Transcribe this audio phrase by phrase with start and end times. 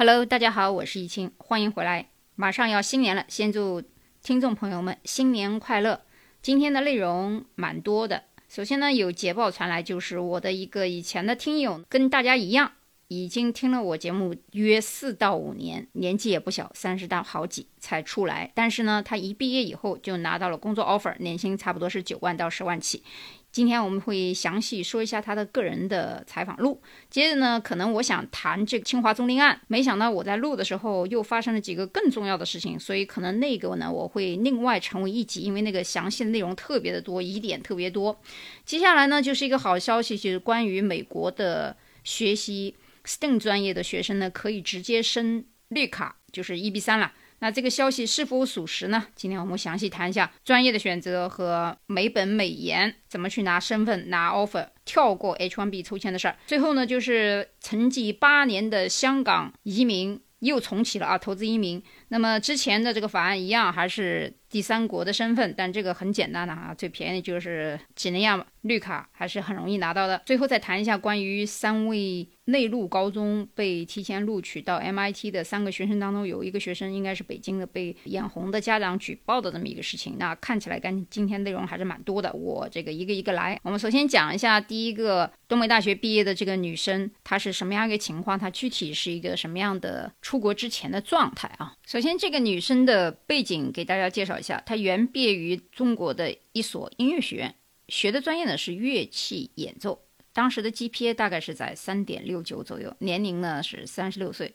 [0.00, 2.08] Hello，大家好，我是易清，欢迎回来。
[2.36, 3.82] 马上要新年了，先祝
[4.22, 6.02] 听众朋友们新年快乐。
[6.40, 12.74] 今天的内容蛮多的，首先呢，有捷报传来，就是我的一个以前的听友，跟大家一样，
[13.08, 18.52] 已经听了我节目约四到五年，年纪也不小，三十到好几才出来。
[18.54, 23.02] 但是呢，他一毕业以后就拿到了工作 offer，年薪差不多是九万到十万起。
[23.50, 26.80] 今天我们会详细说一下他的个人的采访录。
[27.10, 38.20] 接着呢，可能我想谈这个清华宗令案，没想到我在录的时候又发生了几个更重要的事情，所以可能那个呢我会另外成为一集，因为那个详细的内容特别的多，疑点特别多。
[38.64, 47.12] 接下来呢就是一个好消息，就是关于美国的学习 STEM 专业的学生呢可以直接升绿卡，就是 EB 三了。
[47.40, 49.06] 那这个消息是否属实呢？
[49.14, 56.36] 今天我们详细谈一下专业的选择和美本美研怎么去拿身份、拿 offer、跳过 H1B 抽签的事儿。
[56.46, 61.82] 最后呢，就是沉寂八年的香港移民又重启了啊，投资移民。
[62.08, 70.22] 那么之前的这个法案一样，还是第三国的身份，但这个很简单的哈，最便宜的就是几内亚绿卡，还是很容易拿到的。
[70.24, 72.28] 最后再谈一下关于三位。
[72.48, 80.16] 内陆高中被提前录取到 MIT 的三个学生当中，有一个学生应该是北京的，被眼红的家长举报的这么一个事情。
[80.18, 83.60] 那看起来跟今天内容还是蛮多的，我这个一个一个来。
[83.62, 88.38] 我们首先讲一下第一个东北大学毕业的这个女生，她是什么样一个情况？
[88.38, 91.74] 她具体是一个什么样的出国之前的状态啊？
[91.88, 97.54] 首先，这个女生的背景给大家介绍一下，她原毕业于中国的一所音乐学院，
[97.88, 99.98] 学的专业呢是乐器演奏。
[100.34, 104.52] 当时的 GPA 大概是在三点六九左右，年龄呢是三十六岁，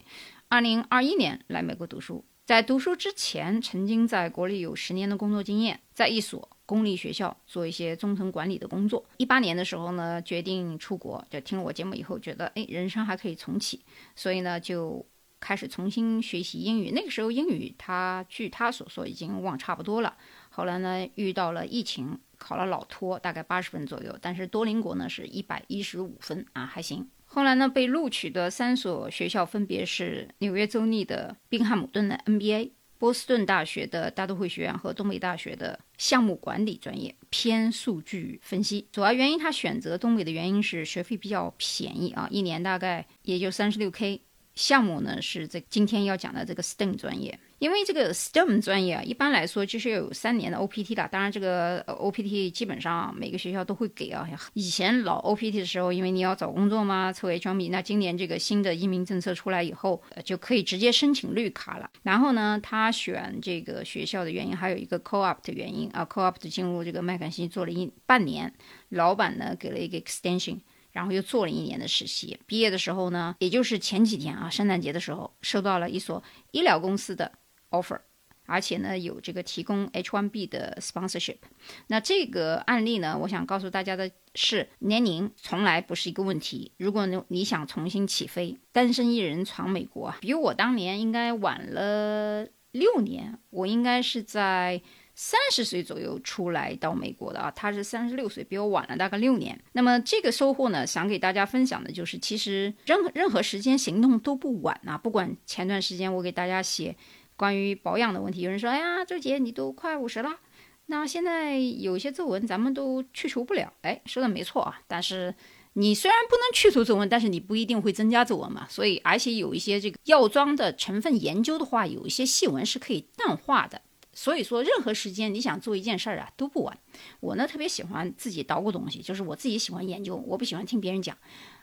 [0.48, 2.24] 二零二一年来美国读书。
[2.46, 9.04] 在读书之前，曾经在国内有十年的工作经验，在一所公立学校做一些中层管理的工作。
[9.18, 13.82] 一八年的时候呢，决定出国，就听了我节目以后，觉得哎，人生还可以重启，
[14.16, 15.04] 所以呢就
[15.44, 16.92] 开始重新学习英语。
[16.92, 20.16] 那个时候英语他据他所说已经忘差不多了。
[20.50, 22.18] 后来呢遇到了疫情。
[22.46, 27.08] 考了老托，大概八十分左右，但是多邻国呢是一百一十五分啊，还行。
[27.26, 38.90] 后来呢被录取的三所学校分别是纽约州立的宾汉姆顿的 NBA、波士顿大学的大都会学院和东北大学的项目管理专业，偏数据分析。
[38.92, 44.20] 主要原因他选择东北的原因是学费比较便宜啊，一年大概也就三十六 K。
[44.56, 47.40] 项目呢是这今天要讲的这个 STEM 专业。
[47.60, 51.08] 因为这个 STEM 专业啊，一般来说就是要有三年的 OPT 的。
[51.10, 54.28] 当然，这个 OPT 基本上每个学校都会给啊。
[54.54, 57.70] 以前老 OPT 的时候，因为你要找工作嘛，凑 H1B。
[57.70, 61.90] 那今年这个新的移民政策出来以后，就可以直接申请绿卡了。
[62.02, 66.04] 然后呢，他选这个学校的原因还有一个 Co-op 的原因啊。
[66.04, 68.54] Co-op 进入这个麦肯锡做了一半年，
[68.90, 70.60] 老板呢给了一个 extension，
[70.94, 72.40] 然后又做了一年的实习。
[72.48, 77.34] 毕业的时候呢，也就是前几天啊，圣诞节的时候，收到了一所医疗公司的。
[77.74, 78.00] offer，
[78.46, 81.38] 而且呢有这个提供 H1B 的 sponsorship。
[81.88, 86.72] 那这个案例呢，我想告诉大家的是，年龄从来不是一个问题。
[86.78, 93.40] 如果你你想重新起飞，单身一人闯美国，比我当年应该晚了六年。
[93.50, 94.80] 我应该是在
[95.16, 99.60] 三十岁左右出来到美国的啊，他是三十六岁，比我晚了大概六年。
[99.74, 104.98] 那么这个收获呢，想给大家分享的就是，其实任何任何时间行动都不晚啊。
[104.98, 106.96] 不管前段时间我给大家写。
[107.36, 110.38] 关于保养的问题，有人说：“哎呀，周姐，你都快五十了，
[110.86, 114.80] 那现在有些皱纹咱们都去除不了。”哎，说的没错啊。
[114.88, 115.34] 但是
[115.74, 118.68] 你虽然不能去除皱纹，但是你不一定会增加皱纹嘛。
[118.70, 123.82] 所以，而且有一些这个药妆的成分研究的话，有一些细纹是可以淡化的。
[124.14, 126.78] 所以说，任何时间你想做一件事儿啊，都不晚。
[127.20, 131.18] 我呢特别喜欢自己捣鼓东西，就是我自己喜欢研究，我不喜欢听别人讲。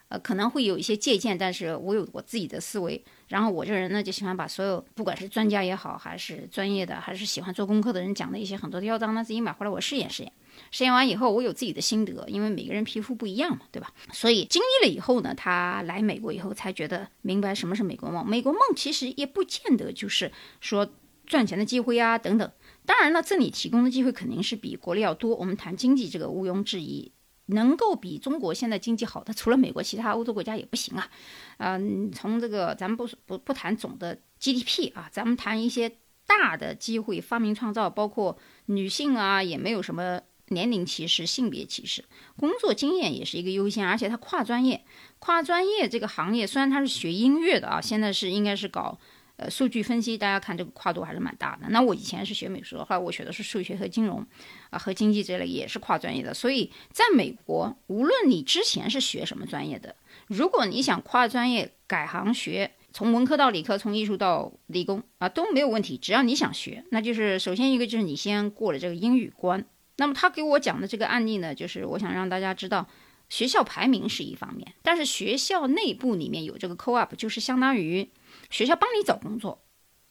[0.09, 3.00] 呃，可能会有一些借鉴，但是我有我自己的思维。
[3.28, 10.33] 然后我这人呢，就喜欢把所有，不管是专家也好，还是专业的，还是喜欢做功课的人讲的一些很多的药妆呢，自己买回来我试验试验。
[10.72, 13.93] 试验完以后，我有自己的心得，因为每个人皮肤不一样嘛，对吧？
[14.12, 18.27] 所以经历了以后呢，他来美国以后才觉得明白什么是美国梦。
[18.27, 20.91] 美国梦其实也不见得就是说
[21.30, 22.53] 赚钱的机会啊等等。
[22.84, 25.34] 当然了，这里提供的机会肯定是比国内要多。
[25.34, 27.12] 我们谈经济这个毋庸置疑。
[27.53, 31.10] 能够比中国现在经济好的，除了美国，其他欧洲国家也不行啊。
[31.59, 35.91] 嗯，从这个咱们不不不谈总的 GDP 啊，咱们谈一些
[36.28, 42.04] 大的机会，发明创造，包括女性啊，也没有什么年龄歧视、性别歧视，
[42.36, 44.84] 工作经验也是一个优先，而且它跨专业，
[45.18, 48.97] 跨专业这个行业虽然他是学音乐的啊，现在是应该是搞。
[49.41, 51.66] 呃，数据分析，大家看这个跨度还是蛮大的。
[51.71, 54.27] 那我以前是学美术的，后来我学的是数学和金融，
[54.69, 56.34] 啊，和经济这类也是跨专业的。
[56.34, 59.97] 所以在美国，无论你之前是学什么专业的，
[60.27, 69.65] 如果你想跨专业改行学从文科到理科，从艺术到理工啊都没有问题，只要你想学，那就是首先一个就是你先过了这个英语关。
[69.97, 72.86] 那么他给我讲的这个案例呢，就是我想让大家知道，
[73.31, 78.07] 学校排名是一方面，但是学校内部里面有这个 co-op，就是相当于
[78.50, 79.62] 学校帮你找工作，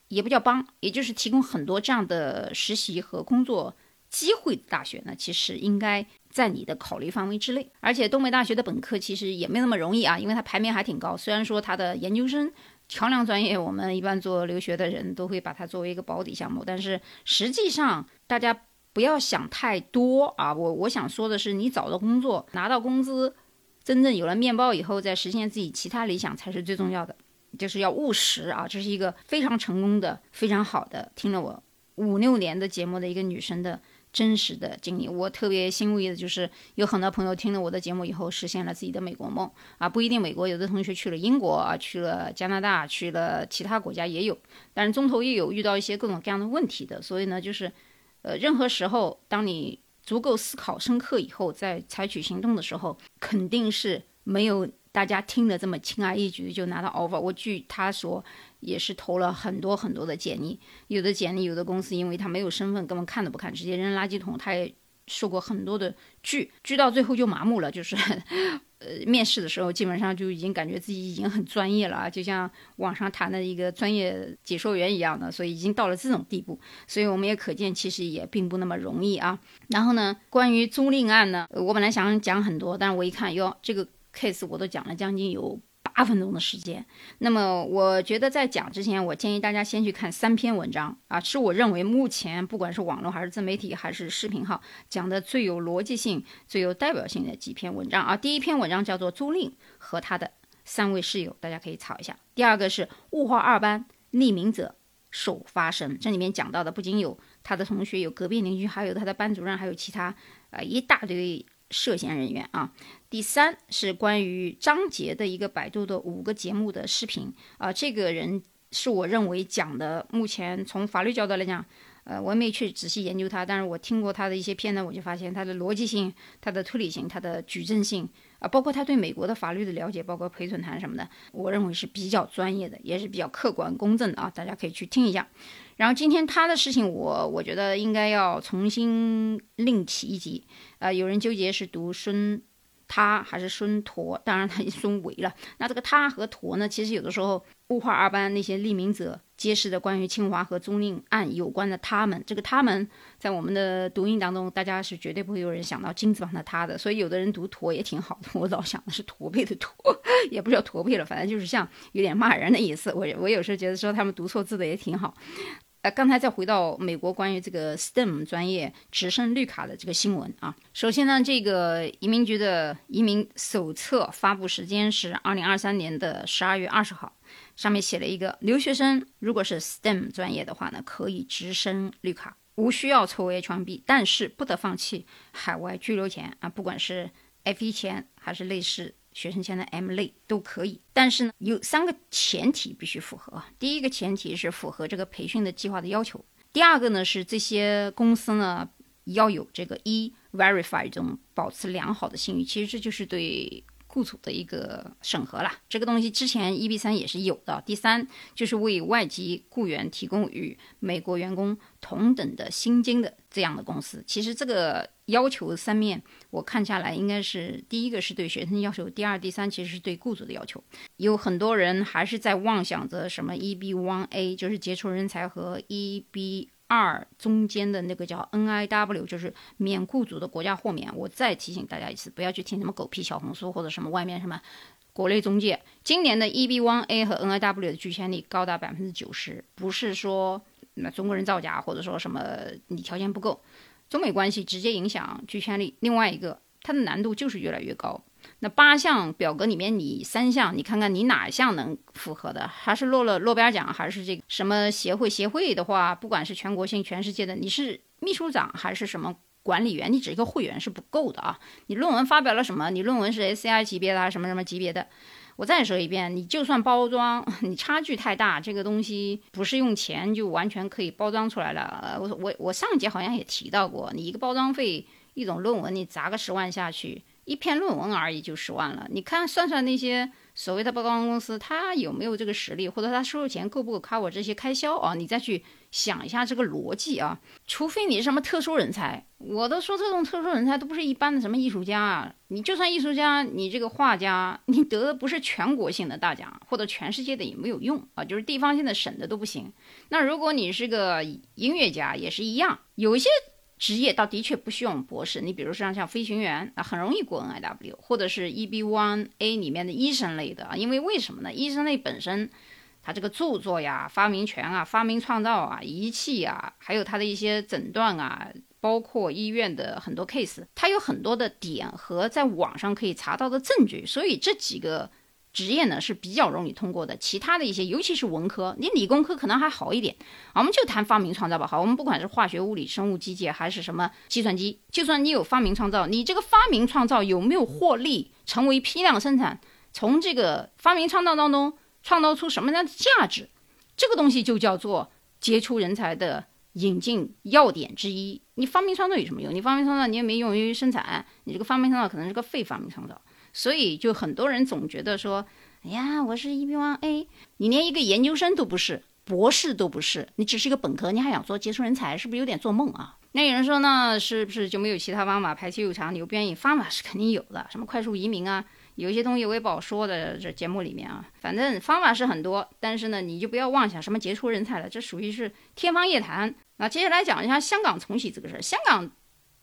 [0.07, 3.75] 也不叫帮，也就是提供很多这样的实习和工作
[4.09, 6.05] 机会大学呢，其实应该。
[6.31, 11.17] 在你的考虑范围之内，而且东北大学的本科其实也没那么容易啊，因为它排名还挺高。
[11.17, 12.53] 虽然说它的研究生
[12.87, 18.61] 桥梁专业，我们一般做留学的人都会把它作为一个保底项目，但是实际上大家
[18.93, 20.53] 不要想太多啊。
[20.53, 23.35] 我我想说的是，你找到工作，拿到工资，
[23.83, 27.15] 真正有了面包以后，再实现自己其他理想才是最重要的，
[27.59, 28.67] 就是要务实啊。
[28.67, 31.63] 这是一个非常成功的、非常好的，听了我
[31.95, 33.79] 五六年的节目的一个女生的。
[34.11, 39.47] 真实的经历，我特别欣慰的就是有很多朋友听了我的节目以后，实现了自己的美国梦
[39.77, 39.87] 啊！
[39.87, 44.35] 不一定美国，有的同学去了英国啊，去了加拿大，去了其他国家也有，
[44.73, 46.99] 但是中途也有遇到一些各种各样的问题的。
[46.99, 47.71] 所以呢，就是，
[48.23, 57.19] 呃，任何时候，当你足够思考深刻以后，再采取行动的时候，肯定是没有大家听的这么轻而易举就拿到 offer。
[57.19, 58.23] 我据他说。
[58.61, 64.37] 也是投了很多很多的简历，有的简历，有的公司因为他没有身份，根本看都不看，直接扔垃圾桶。
[64.37, 64.69] 他也
[65.07, 67.95] 受过很多的拒，拒到最后就麻木了，就是，
[68.79, 76.59] 呃，面试的时候基本上就已经感觉自己已经很专业了啊，就像网上谈的一个专业解说员一样的，所以已经到了这种地步。
[76.85, 79.39] 所以我们也可见，其实也并不那么容易啊。
[79.69, 85.61] 然后呢，关于租赁案呢，我本来想讲很多，但是我一看，哟，这个 case 我都讲了将近有。
[85.95, 86.85] 八分钟的时间，
[87.17, 98.15] 那么我觉得在讲之前，我建议大家先去看三篇文章啊，是我认为目前不管是网络还是自媒体还是视频号讲的最有逻辑性、最有代表性的几篇文章啊。
[98.15, 100.31] 第一篇文章叫做租赁和他的
[100.63, 102.17] 三位室友，大家可以查一下。
[102.33, 104.75] 第二个是物化二班匿名者
[105.11, 110.15] 首发声，这里面讲到的不仅有他的同学，有隔壁邻居，还有他的班主任，还有其他
[110.51, 111.45] 啊一大堆。
[111.71, 112.71] 涉嫌人员啊，
[113.09, 117.33] 第三是关于张杰的一个百度的五个节目的视频。
[117.57, 121.63] 啊，这个人是我认为讲的，目前从法律角度来讲，
[122.03, 128.07] 呃，我也没去仔细研究他，但是我听过他的一些片段，我就发现他的逻辑性、他的推理性、他的举证性
[128.39, 135.27] 啊，包括他对美国的法律的了解，包括陪审团什么的，我认为是比较专业的，也是比较客观公正的啊，大家可以去听一下。
[135.75, 140.45] 然后今天他的事情，我我觉得应该要重新另起一集。
[140.79, 142.41] 呃，有人纠结是读孙
[142.87, 145.33] 他还是孙陀，当然他也孙伟了。
[145.57, 152.85] 那这个他和陀呢，其实有的时候物化二班那些匿名者揭示的关于清华和租赁案有关的他们，这个他们
[153.17, 156.77] 在我们的读音当中，大家是绝对不会有人想到金字旁的他的。
[156.77, 159.73] 所以有的人读驼也挺好的，我老想的是驼背的驼，
[160.29, 162.91] 也不叫驼背了，反正就是像有点骂人的意思。
[162.93, 165.15] 我我有时候觉得说他们读错字的也挺好。
[165.81, 170.53] 呃，刚才再回到美国关于这个 STEM 专业直升绿卡的这个新闻啊。
[170.73, 177.09] 首先呢，这个移民局的移民手册发布时间是二零二三年的十二月二十号，
[177.59, 187.11] 上面写了一个留学生如果是 STEM 专业的话呢，可以直升绿卡，无需要抽 H1B，但是不得放弃海外居留权啊，不管是
[187.43, 188.95] F1 签还是类似。
[189.11, 193.43] 学生签的 M 类都可以，但是呢，有三个前提必须符合。
[193.57, 196.23] 第一个前提是符合这个培训的计划的要求。
[196.53, 198.69] 第二个呢是这些公司呢
[199.03, 202.45] 要有这个 E Verify 这种保持良好的信誉。
[202.45, 203.61] 其实这就是对。
[203.99, 207.61] 雇主的一个审核了，这个东西之前 EB 三也是有的。
[207.65, 220.63] 第三就是为外籍雇员提供与美国员工同等的薪金的这样的公司，其实这个要求三面我看下来，应该是第一个是对学生要求，第二、第三其实是对雇主的要求。
[220.95, 226.47] 有很多人还是在妄想着什么 EB one A，就是杰出人才和 EB。
[226.69, 230.95] 二中间的那个叫 N I W，就是免雇主的国家豁免。
[230.95, 234.39] 我再提醒大家一次，不要去听什么狗屁小红书或者什么外面什么
[234.93, 235.59] 国内中介。
[235.83, 240.39] 今年的 E B One A 和 N I W 的拒签率高达百分之九十，不是说
[240.75, 242.23] 那中国人造假，或者说什么
[242.67, 243.41] 你条件不够，
[243.89, 245.73] 中美关系直接影响拒签率。
[245.79, 248.03] 另外一个，它的难度就是越来越高。
[248.41, 252.47] 那八项表格里面，你三项，你看看你哪项能符合的？
[252.47, 255.09] 还是落了诺贝尔奖，还是这个什么协会？
[255.09, 261.37] 协会的话，不管是全国性、全世界的，你是秘书长还是什么管理员，你只一个会员是不够的啊！
[261.67, 262.69] 你论文发表了什么？
[262.69, 264.87] 你论文是 SCI 级别的还是什么什么级别的？
[265.35, 271.97] 我再说一遍，你就算包装， 你差距太大，这个东西不是用钱就完全可以包装出来了。
[271.99, 277.03] 我我我上节好像也提到过，你一个包装费，一种论文你砸个十万下去。
[277.29, 284.95] 一篇论文而已就十万了，你看算算那些所谓的曝光公司，他有没有这个实力，或者他收入钱够不够 cover 这些开销啊？
[284.95, 287.19] 你再去想一下这个逻辑啊。
[287.45, 292.11] 除非你是什么特殊人才，我都说这种特殊人才都不是一般的什么艺术家啊。
[292.29, 299.53] 你就算艺术家，你这个画家，你得的不是全国性的大奖，或者全世界的也没有用啊，就是地方性的省的都不行。
[299.89, 303.07] 那如果你是个音乐家，也是一样，有一些。
[303.59, 311.33] 职业倒的确不需要博士，你比如说像飞行员啊，很容易过 NIW，或者是 EB1A 里面的医生类的啊，因为为什么呢？
[311.33, 312.29] 医生类本身，
[312.81, 324.89] 他这个著作呀、发明权啊、发明创造啊、仪器啊，还有他的一些诊断啊，包括医院的很多 case，它有很多的点和在网上可以查到的证据，所以这几个。
[325.39, 329.95] 职业呢是比较容易通过的，其他的一些，尤其是文科，你理工科可能还好一点。
[330.35, 331.47] 我们就谈发明创造吧。
[331.47, 339.39] 好，我们不管是化学、物理、生物、机械，还是什么计算机，就算你有发明创造，你这个发明创造有没有获利，成为批量生产，
[339.71, 341.53] 从这个发明创造当中
[341.83, 343.29] 创造出什么样的价值，
[343.77, 344.91] 这个东西就叫做
[345.21, 348.21] 杰出人才的引进要点之一。
[348.33, 349.33] 你发明创造有什么用？
[349.33, 353.01] 你发明创造你也没用于生产，你这个发明创造可能是个废发明创造。
[353.39, 355.25] 所以，就很多人总觉得说
[355.63, 366.35] ：“哎呀，我是 EB1A，你连一个研究生都不是，博士都不是，你只是一个本科，你还想做杰出人才，是不是有点做梦啊？”那有人说呢，是不是就没有其他方法排期又长、你又不愿意？
[366.35, 368.43] 方法是肯定有的，什么快速移民啊，
[368.75, 370.17] 有一些东西我也不好说的。
[370.17, 376.35] 这节目里面啊，反正方法是很多，但是呢，你就不要妄想什么杰出人才了，这属于是天方夜谭。
[376.57, 378.91] 那接下来讲一下香港重启这个事儿，香港。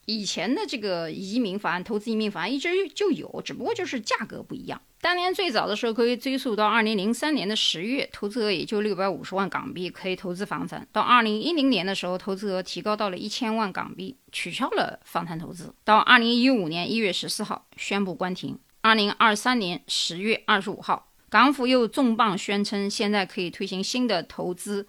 [0.06, 4.80] 以前的这个移民法案、投资移民法案一直就有，只不过就是价格不一样。
[5.00, 10.86] 当年最早的时候可以追溯到二零零三年的十月，投资额也就六百五十万港币，可以投资房产。
[10.92, 15.75] 到二零一零年的时候，投资额提高到了一千万港币，取消了房产投资。
[15.84, 18.58] 到二零一五年一月十四号宣布关停。
[18.82, 24.86] 二零二三年十月二十五号，港府又重磅宣称，现在可以推行新的投资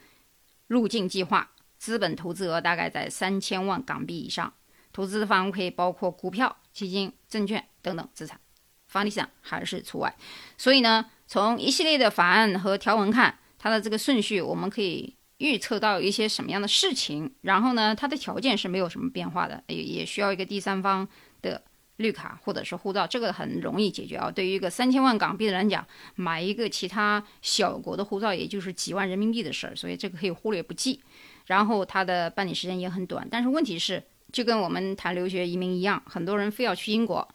[0.68, 4.54] 入境计划，资本投资额大概在三千万港币以上。
[4.98, 8.40] 投资的范围可以包括股票、基金、证券等等资产，
[8.88, 10.12] 房地产还是除外。
[10.58, 17.32] 所以呢，从一系列的法案和条文看，它的这个顺序，我们可以预测到一些什么样的事情。
[17.42, 21.08] 然后呢，它的条件是没有什么变化的，也也需要一个第三方
[21.44, 21.62] 的
[21.98, 24.32] 绿卡或者是护照，这个很容易解决啊。
[24.32, 25.86] 对于一个三千万港币的人讲，
[26.16, 31.00] 买一个其他小国的护照，也就是几万人民币的事儿，所以这个可以忽略不计。
[31.46, 34.02] 然后它的办理时间也很短，但是问题是。
[34.32, 37.28] 就跟我们谈留学移民一样，很多人非要去英国，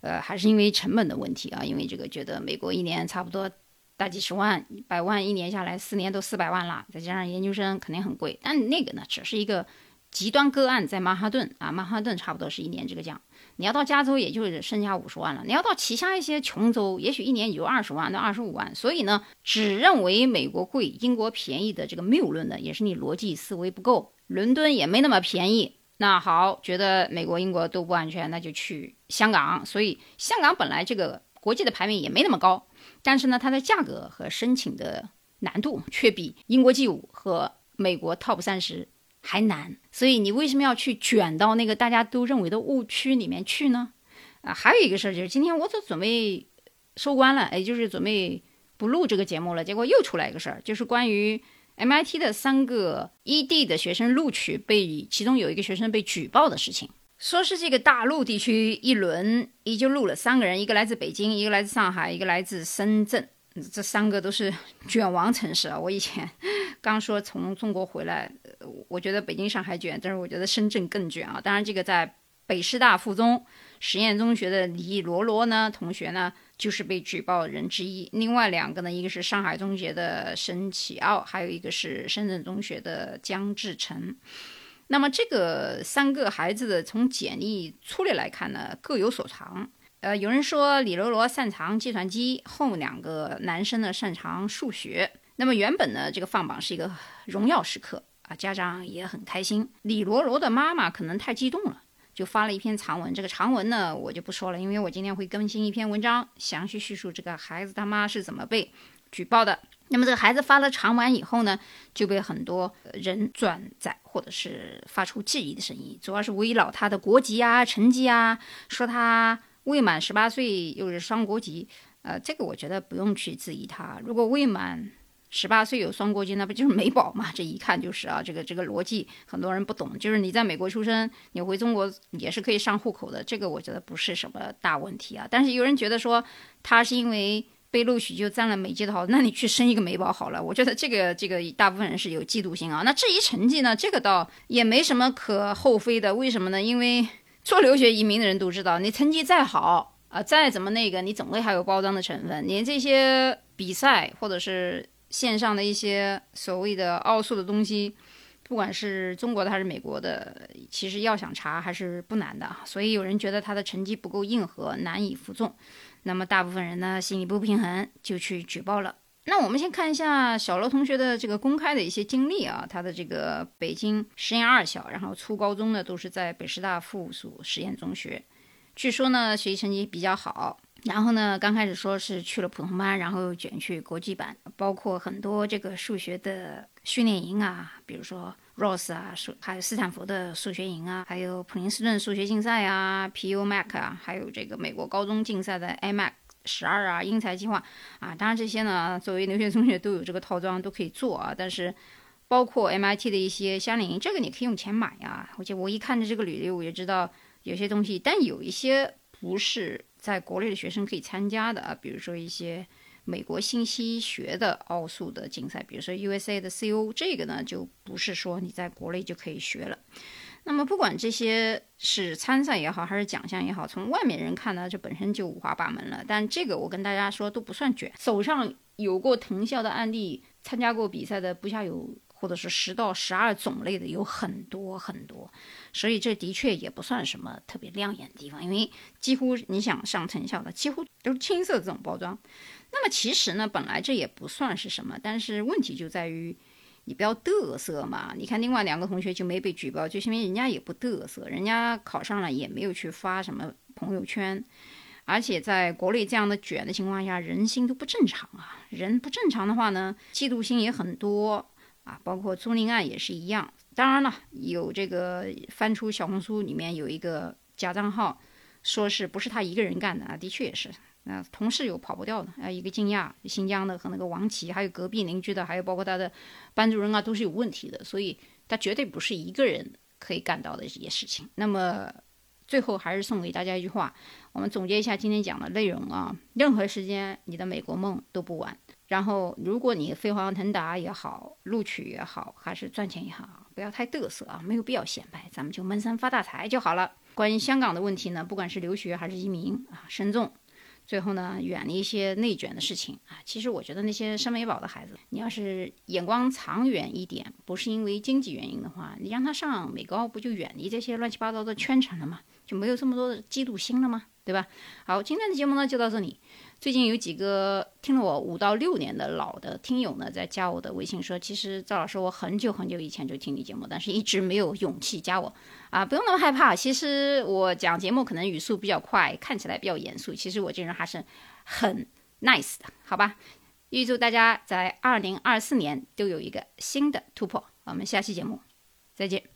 [0.00, 1.64] 呃，还是因为成本的问题啊。
[1.64, 3.50] 因为这个觉得美国一年差不多
[3.96, 8.38] 大几十万、百万，一年下来四年都四百万了，再加上研究生肯定很贵。
[8.42, 9.66] 但那个呢，只是一个
[10.10, 13.20] 极端个案，在曼哈顿啊，曼哈顿差不多是一年这个价。
[13.56, 15.42] 你要到加州，也就是剩下五十万了。
[15.46, 18.74] 你要到其他一些穷州，也许一年也就二十万到二十五万。
[18.74, 24.12] 所以呢，只认为美国贵、英国便宜的这个谬论呢，也是你逻辑思维不够。
[24.26, 25.75] 伦敦也没那么便宜。
[25.98, 29.64] 那好，觉得美国、英国都不安全，那就去香港。
[29.64, 32.66] 所以香港本来这个国际的排名也没那么高，
[33.02, 38.88] 但是呢，它的价格和申请的难度却比英国 G 五和美国 Top 三十
[39.22, 39.78] 还难。
[39.90, 43.94] 所以你为什么要去卷到那个大家都认为的误区里面去呢？
[44.42, 46.46] 啊，还有一个事儿就是，今天我都准备
[46.96, 48.42] 收官了，也就是准备
[48.76, 51.42] 不录这个节目了，结果又出来一个事儿，就是关于。
[51.76, 63.28] MIT 的三个 ED 的学生录取被，其中有一个学生被举报的事情，说是这个大陆地区一轮也就录了三个人，一个来自北京，一个来自上海，一个来自深圳，
[63.72, 64.52] 这三个都是
[64.88, 65.78] 卷王城市啊。
[65.78, 66.28] 我以前
[66.80, 68.30] 刚说从中国回来，
[68.88, 71.40] 我觉得北京、上海卷，但是我觉得深圳更卷啊。
[71.42, 72.16] 当然，这个在
[72.46, 73.44] 北师大附中
[73.80, 76.32] 实验中学的李罗罗呢同学呢。
[76.58, 84.16] 就是被举报人之一，另外两个呢，一个是上海中学的申启奥，还有一个是深圳中学的江志成。
[84.86, 89.70] 那么这个三个孩子的从简历粗略来看呢，各有所长。
[90.00, 95.12] 呃，有人说李罗罗擅长计算机，后两个男生呢擅长数学。
[95.36, 96.90] 那么原本呢，这个放榜是一个
[97.26, 99.70] 荣耀时刻啊，家长也很开心。
[99.82, 101.82] 李罗罗的妈妈可能太激动了。
[102.16, 108.72] 就发了一篇长文，这个长文呢，我就不说了，因为我今天会更新一篇文章，详细叙述这个孩子他妈是怎么被
[109.12, 109.58] 举报的。
[109.88, 111.60] 那么这个孩子发了长文以后呢，
[111.92, 118.38] 就被很多人转载，或者是发出质疑的声音，主要是围绕他的国籍啊、成绩啊，
[118.70, 121.68] 说他未满十八岁又是双国籍，
[122.00, 124.90] 呃，这个我觉得不用去质疑他，如果未满。
[125.30, 127.30] 十八岁有双国籍，那不就是美宝嘛？
[127.34, 129.98] 这一看就是啊，这个这个逻辑很多人不懂。
[129.98, 135.26] 就是你在美国出生，你回中国也是可以上户口的，这个我觉得不是什么大问题啊。
[135.30, 136.24] 但是有人觉得说
[136.62, 137.44] 他是因为。
[137.68, 140.42] 被录取就占了美籍的好，那你去生一个美宝好了。
[140.42, 142.80] 我觉得这个这个大部分人是有嫉妒心啊。
[142.86, 146.14] 那至于成绩呢，这个倒也没什么可厚非的。
[146.14, 146.62] 为什么呢？
[146.62, 147.06] 因为
[147.44, 152.46] 做留学移民的人都知道，你成绩再好啊，再怎么那个，你总会还有包装的成分。
[152.46, 157.96] 连这些比赛或者是线上的一些所谓的奥数的东西。
[158.48, 162.48] 不管是中国的还是美国的，其实要想查还是不难的。
[162.64, 165.52] 所以有人觉得他的成绩不够硬核，难以服众。
[166.04, 168.94] 那么大部分人呢，心里不平衡，就去举报了。
[169.24, 178.22] 那我们先看一下小罗同学的这个公开的一些经历啊，他的这个北京实验二小，然后初高中呢都是在北师大附属实验中学。
[178.76, 180.60] 据说呢，学习成绩比较好。
[180.86, 196.12] 然后呢，刚开始说是去了普通班，然后又卷去国际班，包括很多这个数学的训练营啊，比如说 Ross 啊，数还有斯坦福的数学营啊，还有普林斯顿数学竞赛啊，PU Mac 啊，还有这个美国高中竞赛的 iMac
[196.44, 197.60] 十二啊，英才计划
[197.98, 201.74] 啊，当然这些呢，作为留学中学都有这个套装都可以做啊，但是
[202.28, 205.28] 包括 MIT 的一些夏令营，这个你可以用钱买啊。
[205.36, 207.10] 而且我一看着这个履历，我就知道
[207.42, 209.84] 有些东西，但有一些不是。
[210.06, 212.64] 在国内的学生可以参加的啊，比如说一些
[213.04, 219.76] 美国信息学的奥数的竞赛，比如说 USA 的 CO，这个呢就不是说你在国内就可以学了。
[220.44, 226.04] 那么不管这些是参赛也好，还是奖项也好，从外面人看呢，这本身就五花八门了。
[226.06, 231.92] 但这个我跟大家说都不算卷，手上有过藤校的案例，参加过比赛的不下有。
[232.26, 235.32] 或者是十到十二种类的有很多很多，
[235.72, 238.68] 所以这的确也不算什么特别亮眼的地方，因为
[238.98, 242.18] 几乎你想上藤校的几乎都是青色这种包装。
[242.72, 246.36] 那么其实呢，本来这也不算是什么，但是问题就在于
[246.86, 248.12] 你不要嘚瑟嘛。
[248.16, 254.44] 你看另外两个同学就没被举报，就是因为人家也不嘚瑟，人家考上了也没有去发什么朋友圈，
[255.04, 258.66] 而且在国内这样的卷的情况下，人心都不正常啊。
[258.70, 261.48] 人不正常的话呢，嫉妒心也很多。
[261.86, 263.52] 啊，包括租赁案也是一样。
[263.76, 268.20] 当然了，有这个翻出小红书里面有一个假账号，
[268.62, 270.16] 说是不是他一个人干的啊？
[270.16, 270.68] 的确也是，
[271.04, 272.50] 那同事有跑不掉的啊。
[272.50, 276.10] 一个惊讶，新疆的和那个王琦，还有隔壁邻居的，还有包括他的
[276.54, 277.84] 班主任啊，都是有问题的。
[277.84, 278.18] 所以
[278.48, 281.28] 他绝对不是一个人可以干到的这些事情。
[281.36, 281.92] 那么
[282.48, 283.94] 最后还是送给大家一句话，
[284.32, 288.56] 我们总结一下今天讲的内容啊：任何时间，你的美国梦都不晚。
[288.86, 296.92] 然后，如果你飞黄腾达也好，录取也好，还是赚钱也好，不要太嘚瑟啊，没有必要显摆，咱们就闷声发大财就好了。
[297.14, 300.32] 关于香港的问题呢，不管是留学还是移民啊，慎重。
[300.86, 303.18] 最后呢，远离一些内卷的事情啊。
[303.24, 312.20] 其实我觉得那些升美宝的孩子，你要是眼光长远一点，不是因为经济原因的话，你让他上美高，不就远离这些乱七八糟的圈层了吗？
[312.46, 314.04] 就没有这么多的嫉妒心了吗？
[314.24, 314.46] 对吧？
[314.84, 316.20] 好，今天的节目呢就到这里。
[316.58, 325.32] 最近有几个听了我五到六年的老的听友呢，在加我的微信说，其实赵老师我很久很久以前就听你节目，但是一直没有勇气加我
[325.70, 326.56] 啊，不用那么害怕。
[326.56, 331.04] 其实我讲节目可能语速比较快，看起来比较严肃，其实我这人还是
[331.44, 331.86] 很
[332.22, 333.16] nice 的，好吧？
[333.70, 337.44] 预祝大家在二零二四年都有一个新的突破。
[337.64, 338.40] 我们下期节目
[338.94, 339.35] 再见。